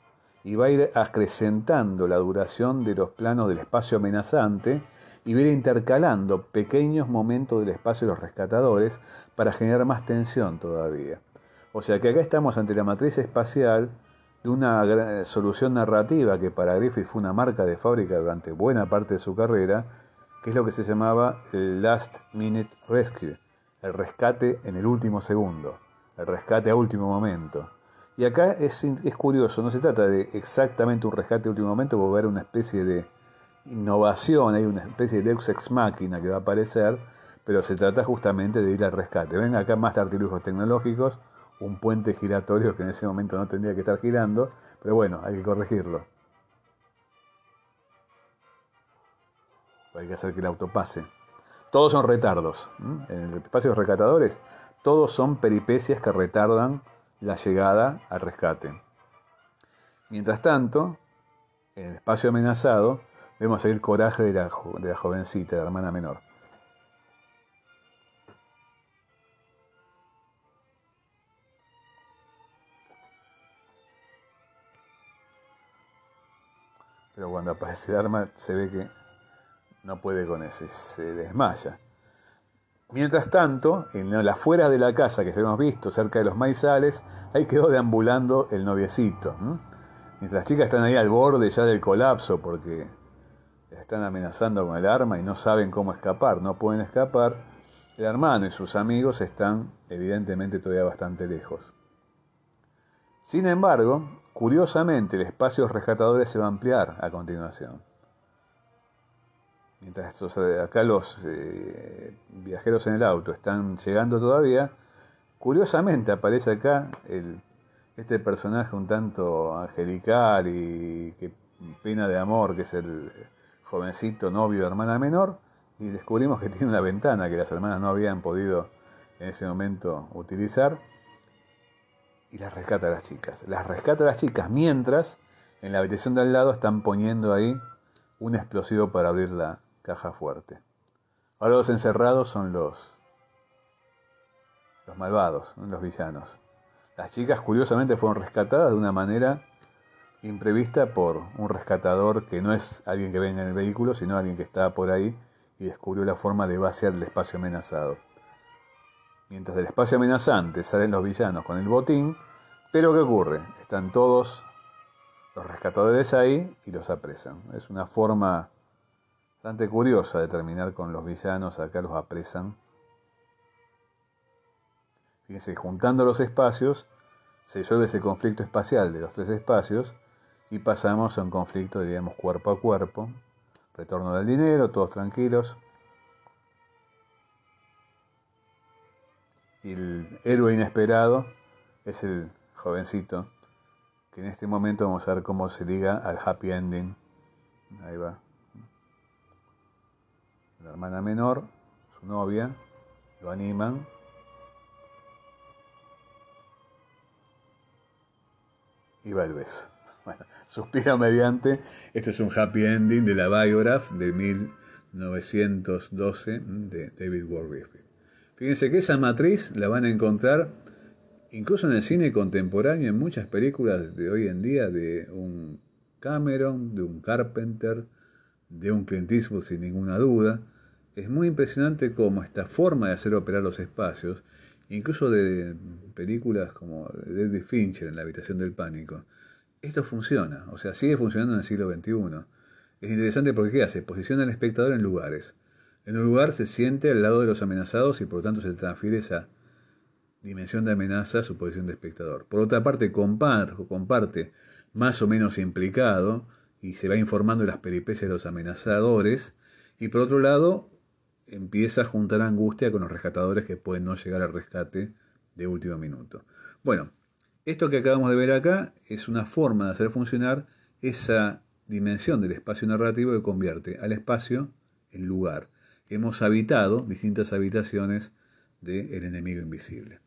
y 0.42 0.56
va 0.56 0.66
a 0.66 0.70
ir 0.70 0.90
acrecentando 0.94 2.08
la 2.08 2.16
duración 2.16 2.84
de 2.84 2.94
los 2.94 3.10
planos 3.10 3.48
del 3.48 3.58
espacio 3.58 3.98
amenazante 3.98 4.82
y 5.24 5.34
va 5.34 5.40
a 5.40 5.42
ir 5.42 5.52
intercalando 5.52 6.46
pequeños 6.46 7.06
momentos 7.06 7.60
del 7.60 7.68
espacio 7.68 8.08
de 8.08 8.14
los 8.14 8.20
rescatadores 8.20 8.98
para 9.36 9.52
generar 9.52 9.84
más 9.84 10.06
tensión 10.06 10.58
todavía. 10.58 11.20
O 11.72 11.82
sea 11.82 12.00
que 12.00 12.08
acá 12.08 12.20
estamos 12.20 12.56
ante 12.56 12.74
la 12.74 12.82
matriz 12.82 13.18
espacial 13.18 13.90
de 14.42 14.48
una 14.48 15.24
solución 15.26 15.74
narrativa 15.74 16.40
que 16.40 16.50
para 16.50 16.74
Griffith 16.76 17.06
fue 17.06 17.20
una 17.20 17.34
marca 17.34 17.66
de 17.66 17.76
fábrica 17.76 18.16
durante 18.16 18.52
buena 18.52 18.86
parte 18.86 19.14
de 19.14 19.20
su 19.20 19.36
carrera, 19.36 19.84
que 20.42 20.50
es 20.50 20.56
lo 20.56 20.64
que 20.64 20.72
se 20.72 20.82
llamaba 20.82 21.42
el 21.52 21.80
Last 21.80 22.16
Minute 22.32 22.70
Rescue, 22.88 23.38
el 23.80 23.92
rescate 23.92 24.60
en 24.64 24.76
el 24.76 24.86
último 24.86 25.20
segundo, 25.20 25.78
el 26.18 26.26
rescate 26.26 26.70
a 26.70 26.74
último 26.74 27.06
momento. 27.06 27.70
Y 28.16 28.24
acá 28.24 28.52
es, 28.52 28.82
es 28.82 29.16
curioso, 29.16 29.62
no 29.62 29.70
se 29.70 29.78
trata 29.78 30.06
de 30.06 30.28
exactamente 30.32 31.06
un 31.06 31.12
rescate 31.12 31.44
de 31.44 31.50
último 31.50 31.68
momento, 31.68 31.96
va 31.98 32.06
a 32.06 32.08
haber 32.08 32.26
una 32.26 32.40
especie 32.40 32.84
de 32.84 33.06
innovación, 33.66 34.54
hay 34.56 34.64
una 34.64 34.82
especie 34.82 35.22
de 35.22 35.30
ex 35.30 35.70
machina 35.70 36.20
que 36.20 36.28
va 36.28 36.36
a 36.36 36.40
aparecer, 36.40 36.98
pero 37.44 37.62
se 37.62 37.76
trata 37.76 38.02
justamente 38.02 38.62
de 38.62 38.72
ir 38.72 38.84
al 38.84 38.92
rescate. 38.92 39.36
Ven 39.36 39.54
acá 39.54 39.76
más 39.76 39.96
artilugios 39.96 40.42
tecnológicos, 40.42 41.18
un 41.60 41.78
puente 41.78 42.14
giratorio 42.14 42.76
que 42.76 42.82
en 42.82 42.88
ese 42.88 43.06
momento 43.06 43.36
no 43.36 43.46
tendría 43.46 43.74
que 43.74 43.80
estar 43.80 43.98
girando, 44.00 44.50
pero 44.82 44.96
bueno, 44.96 45.20
hay 45.24 45.36
que 45.36 45.42
corregirlo. 45.42 46.04
Hay 49.94 50.08
que 50.08 50.14
hacer 50.14 50.32
que 50.32 50.40
el 50.40 50.46
auto 50.46 50.68
pase. 50.68 51.04
Todos 51.70 51.92
son 51.92 52.06
retardos. 52.06 52.70
En 53.08 53.32
el 53.32 53.34
espacio 53.42 53.70
de 53.70 53.76
rescatadores, 53.76 54.36
todos 54.82 55.12
son 55.12 55.36
peripecias 55.36 56.00
que 56.00 56.12
retardan 56.12 56.82
la 57.20 57.36
llegada 57.36 58.00
al 58.10 58.20
rescate. 58.20 58.80
Mientras 60.10 60.42
tanto, 60.42 60.98
en 61.76 61.90
el 61.90 61.94
espacio 61.96 62.30
amenazado, 62.30 63.00
vemos 63.38 63.64
el 63.64 63.80
coraje 63.80 64.22
de 64.22 64.32
la, 64.32 64.50
de 64.78 64.88
la 64.88 64.96
jovencita, 64.96 65.56
de 65.56 65.62
la 65.62 65.66
hermana 65.66 65.90
menor. 65.90 66.20
Pero 77.14 77.30
cuando 77.30 77.52
aparece 77.52 77.92
el 77.92 77.98
arma 77.98 78.28
se 78.34 78.54
ve 78.54 78.70
que 78.70 79.01
no 79.82 80.00
puede 80.00 80.26
con 80.26 80.42
eso 80.42 80.64
se 80.70 81.14
desmaya. 81.14 81.78
Mientras 82.90 83.30
tanto, 83.30 83.86
en 83.94 84.10
la 84.24 84.32
afuera 84.32 84.68
de 84.68 84.78
la 84.78 84.94
casa 84.94 85.24
que 85.24 85.32
ya 85.32 85.40
hemos 85.40 85.58
visto, 85.58 85.90
cerca 85.90 86.18
de 86.18 86.26
los 86.26 86.36
maizales, 86.36 87.02
ahí 87.32 87.46
quedó 87.46 87.68
deambulando 87.68 88.48
el 88.50 88.64
noviecito. 88.64 89.34
Mientras 90.20 90.40
las 90.40 90.44
chicas 90.46 90.64
están 90.64 90.84
ahí 90.84 90.94
al 90.94 91.08
borde 91.08 91.48
ya 91.50 91.64
del 91.64 91.80
colapso 91.80 92.40
porque 92.40 92.86
están 93.70 94.02
amenazando 94.02 94.66
con 94.66 94.76
el 94.76 94.86
arma 94.86 95.18
y 95.18 95.22
no 95.22 95.34
saben 95.34 95.70
cómo 95.70 95.92
escapar, 95.92 96.42
no 96.42 96.58
pueden 96.58 96.82
escapar, 96.82 97.36
el 97.96 98.04
hermano 98.04 98.46
y 98.46 98.50
sus 98.50 98.76
amigos 98.76 99.20
están 99.22 99.72
evidentemente 99.88 100.58
todavía 100.58 100.84
bastante 100.84 101.26
lejos. 101.26 101.60
Sin 103.22 103.46
embargo, 103.46 104.20
curiosamente 104.34 105.16
el 105.16 105.22
espacio 105.22 105.66
rescatadores 105.66 106.30
se 106.30 106.38
va 106.38 106.44
a 106.44 106.48
ampliar 106.48 106.98
a 107.00 107.10
continuación. 107.10 107.91
Mientras 109.82 110.22
acá 110.62 110.84
los 110.84 111.18
eh, 111.24 112.14
viajeros 112.28 112.86
en 112.86 112.94
el 112.94 113.02
auto 113.02 113.32
están 113.32 113.76
llegando 113.78 114.20
todavía, 114.20 114.70
curiosamente 115.38 116.12
aparece 116.12 116.52
acá 116.52 116.88
este 117.96 118.20
personaje 118.20 118.76
un 118.76 118.86
tanto 118.86 119.58
angelical 119.58 120.46
y 120.46 121.12
que 121.18 121.32
pena 121.82 122.06
de 122.06 122.16
amor, 122.16 122.54
que 122.54 122.62
es 122.62 122.74
el 122.74 123.10
jovencito 123.64 124.30
novio 124.30 124.60
de 124.60 124.66
hermana 124.68 125.00
menor, 125.00 125.38
y 125.80 125.88
descubrimos 125.88 126.40
que 126.40 126.48
tiene 126.48 126.66
una 126.66 126.80
ventana 126.80 127.28
que 127.28 127.36
las 127.36 127.50
hermanas 127.50 127.80
no 127.80 127.88
habían 127.88 128.22
podido 128.22 128.68
en 129.18 129.30
ese 129.30 129.46
momento 129.46 130.08
utilizar, 130.14 130.78
y 132.30 132.38
las 132.38 132.54
rescata 132.54 132.86
a 132.86 132.90
las 132.90 133.02
chicas. 133.02 133.42
Las 133.48 133.66
rescata 133.66 134.04
a 134.04 134.06
las 134.06 134.16
chicas 134.16 134.48
mientras 134.48 135.18
en 135.60 135.72
la 135.72 135.80
habitación 135.80 136.14
de 136.14 136.22
al 136.22 136.32
lado 136.32 136.52
están 136.52 136.82
poniendo 136.82 137.34
ahí 137.34 137.60
un 138.20 138.36
explosivo 138.36 138.90
para 138.90 139.10
abrir 139.10 139.30
la, 139.32 139.58
caja 139.82 140.12
fuerte. 140.12 140.60
Ahora 141.38 141.56
los 141.56 141.68
encerrados 141.68 142.28
son 142.28 142.52
los, 142.52 142.96
los 144.86 144.96
malvados, 144.96 145.52
los 145.56 145.82
villanos. 145.82 146.38
Las 146.96 147.10
chicas 147.10 147.40
curiosamente 147.40 147.96
fueron 147.96 148.22
rescatadas 148.22 148.70
de 148.70 148.76
una 148.76 148.92
manera 148.92 149.44
imprevista 150.22 150.94
por 150.94 151.22
un 151.36 151.48
rescatador 151.48 152.26
que 152.26 152.40
no 152.40 152.52
es 152.52 152.82
alguien 152.86 153.12
que 153.12 153.18
venga 153.18 153.42
en 153.42 153.48
el 153.48 153.54
vehículo, 153.54 153.94
sino 153.94 154.16
alguien 154.16 154.36
que 154.36 154.44
estaba 154.44 154.72
por 154.74 154.90
ahí 154.90 155.18
y 155.58 155.64
descubrió 155.64 156.04
la 156.04 156.14
forma 156.14 156.46
de 156.46 156.58
vaciar 156.58 156.92
el 156.92 157.02
espacio 157.02 157.38
amenazado. 157.38 157.96
Mientras 159.28 159.56
del 159.56 159.66
espacio 159.66 159.96
amenazante 159.96 160.62
salen 160.62 160.90
los 160.90 161.02
villanos 161.02 161.44
con 161.44 161.58
el 161.58 161.66
botín, 161.66 162.16
pero 162.72 162.92
¿qué 162.92 163.00
ocurre? 163.00 163.40
Están 163.60 163.90
todos 163.90 164.44
los 165.34 165.46
rescatadores 165.46 166.14
ahí 166.14 166.56
y 166.66 166.70
los 166.70 166.90
apresan. 166.90 167.42
Es 167.54 167.70
una 167.70 167.86
forma 167.86 168.50
Bastante 169.42 169.68
curiosa 169.68 170.20
de 170.20 170.28
terminar 170.28 170.72
con 170.72 170.92
los 170.92 171.04
villanos, 171.04 171.58
acá 171.58 171.82
los 171.82 171.90
apresan. 171.90 172.54
Fíjense, 175.26 175.56
juntando 175.56 176.04
los 176.04 176.20
espacios, 176.20 176.86
se 177.44 177.58
disuelve 177.58 177.86
ese 177.86 178.00
conflicto 178.00 178.44
espacial 178.44 178.92
de 178.92 179.00
los 179.00 179.12
tres 179.12 179.28
espacios 179.30 179.94
y 180.48 180.60
pasamos 180.60 181.18
a 181.18 181.22
un 181.24 181.30
conflicto, 181.30 181.80
diríamos, 181.80 182.14
cuerpo 182.14 182.52
a 182.52 182.60
cuerpo. 182.60 183.10
Retorno 183.74 184.14
del 184.14 184.26
dinero, 184.26 184.70
todos 184.70 184.90
tranquilos. 184.90 185.56
Y 189.64 189.72
el 189.72 190.20
héroe 190.22 190.54
inesperado 190.54 191.26
es 191.84 192.04
el 192.04 192.30
jovencito, 192.54 193.26
que 194.12 194.20
en 194.20 194.28
este 194.28 194.46
momento 194.46 194.84
vamos 194.84 195.08
a 195.08 195.14
ver 195.14 195.24
cómo 195.24 195.48
se 195.48 195.64
liga 195.64 195.96
al 195.96 196.16
happy 196.24 196.52
ending. 196.52 196.94
Ahí 197.82 197.96
va. 197.96 198.20
La 200.64 200.70
hermana 200.70 201.02
menor, 201.02 201.44
su 201.98 202.06
novia, 202.06 202.54
lo 203.20 203.30
animan. 203.30 203.86
Y 209.04 209.12
va 209.12 209.24
el 209.24 209.34
beso. 209.34 209.68
Bueno, 210.04 210.26
suspira 210.46 210.96
mediante. 210.96 211.60
Este 211.94 212.10
es 212.10 212.18
un 212.18 212.28
happy 212.36 212.66
ending 212.66 213.04
de 213.04 213.14
la 213.14 213.28
Biograph 213.28 213.92
de 213.92 214.12
1912 214.12 216.40
de 216.40 216.90
David 216.90 217.24
Ward 217.26 217.68
Fíjense 218.34 218.72
que 218.72 218.78
esa 218.78 218.98
matriz 218.98 219.54
la 219.54 219.68
van 219.68 219.84
a 219.84 219.90
encontrar 219.90 220.54
incluso 221.30 221.68
en 221.68 221.74
el 221.74 221.82
cine 221.82 222.10
contemporáneo, 222.10 222.88
en 222.88 222.98
muchas 222.98 223.28
películas 223.28 223.94
de 223.94 224.10
hoy 224.10 224.26
en 224.26 224.42
día, 224.42 224.70
de 224.70 225.08
un 225.12 225.60
Cameron, 226.00 226.74
de 226.74 226.82
un 226.82 227.00
Carpenter, 227.00 227.84
de 228.48 228.72
un 228.72 228.84
Clint 228.84 229.12
Eastwood 229.12 229.42
sin 229.42 229.60
ninguna 229.60 229.98
duda. 229.98 230.40
Es 230.94 231.08
muy 231.08 231.28
impresionante 231.28 231.94
cómo 231.94 232.22
esta 232.22 232.46
forma 232.46 232.88
de 232.88 232.94
hacer 232.94 233.14
operar 233.14 233.42
los 233.42 233.58
espacios, 233.58 234.22
incluso 234.68 235.10
de 235.10 235.54
películas 235.94 236.52
como 236.52 236.90
David 237.06 237.42
Fincher 237.44 237.88
en 237.88 237.96
La 237.96 238.02
habitación 238.02 238.38
del 238.38 238.52
pánico, 238.52 239.04
esto 239.62 239.84
funciona, 239.84 240.44
o 240.50 240.58
sea, 240.58 240.74
sigue 240.74 240.96
funcionando 240.96 241.34
en 241.34 241.38
el 241.38 241.44
siglo 241.44 241.72
XXI. 241.72 242.26
Es 242.80 242.90
interesante 242.90 243.32
porque 243.32 243.52
¿qué 243.52 243.62
hace? 243.62 243.80
Posiciona 243.80 244.24
al 244.24 244.30
espectador 244.30 244.72
en 244.72 244.82
lugares. 244.82 245.36
En 245.86 245.96
un 245.96 246.04
lugar 246.04 246.32
se 246.32 246.46
siente 246.46 246.90
al 246.90 247.00
lado 247.00 247.20
de 247.20 247.26
los 247.26 247.42
amenazados 247.42 248.00
y 248.00 248.06
por 248.06 248.18
lo 248.18 248.22
tanto 248.24 248.40
se 248.40 248.52
transfiere 248.54 248.98
esa 248.98 249.28
dimensión 250.20 250.64
de 250.64 250.72
amenaza 250.72 251.20
a 251.20 251.22
su 251.22 251.38
posición 251.38 251.66
de 251.66 251.74
espectador. 251.74 252.26
Por 252.26 252.40
otra 252.40 252.64
parte, 252.64 252.90
comparte, 252.90 253.54
comparte 253.68 254.32
más 254.72 255.00
o 255.00 255.06
menos 255.06 255.38
implicado 255.38 256.26
y 256.60 256.74
se 256.74 256.88
va 256.88 256.96
informando 256.96 257.44
de 257.44 257.50
las 257.52 257.60
peripecias 257.60 258.08
de 258.08 258.14
los 258.14 258.26
amenazadores. 258.26 259.34
Y 259.78 259.88
por 259.88 260.00
otro 260.00 260.18
lado, 260.18 260.71
empieza 261.34 261.82
a 261.82 261.84
juntar 261.84 262.22
angustia 262.22 262.70
con 262.70 262.82
los 262.82 262.90
rescatadores 262.90 263.44
que 263.44 263.56
pueden 263.56 263.84
no 263.84 263.96
llegar 263.96 264.22
al 264.22 264.32
rescate 264.32 264.92
de 265.34 265.46
último 265.46 265.78
minuto. 265.78 266.24
Bueno, 266.62 266.90
esto 267.44 267.70
que 267.70 267.78
acabamos 267.78 268.10
de 268.10 268.16
ver 268.16 268.32
acá 268.32 268.72
es 268.86 269.08
una 269.08 269.26
forma 269.26 269.66
de 269.66 269.72
hacer 269.72 269.90
funcionar 269.90 270.46
esa 270.80 271.42
dimensión 271.66 272.20
del 272.20 272.32
espacio 272.32 272.68
narrativo 272.68 273.12
que 273.12 273.22
convierte 273.22 273.78
al 273.78 273.92
espacio 273.92 274.50
en 274.90 275.06
lugar 275.06 275.48
hemos 275.94 276.22
habitado 276.22 276.80
distintas 276.82 277.32
habitaciones 277.32 278.12
del 278.60 279.04
enemigo 279.04 279.42
invisible. 279.42 280.01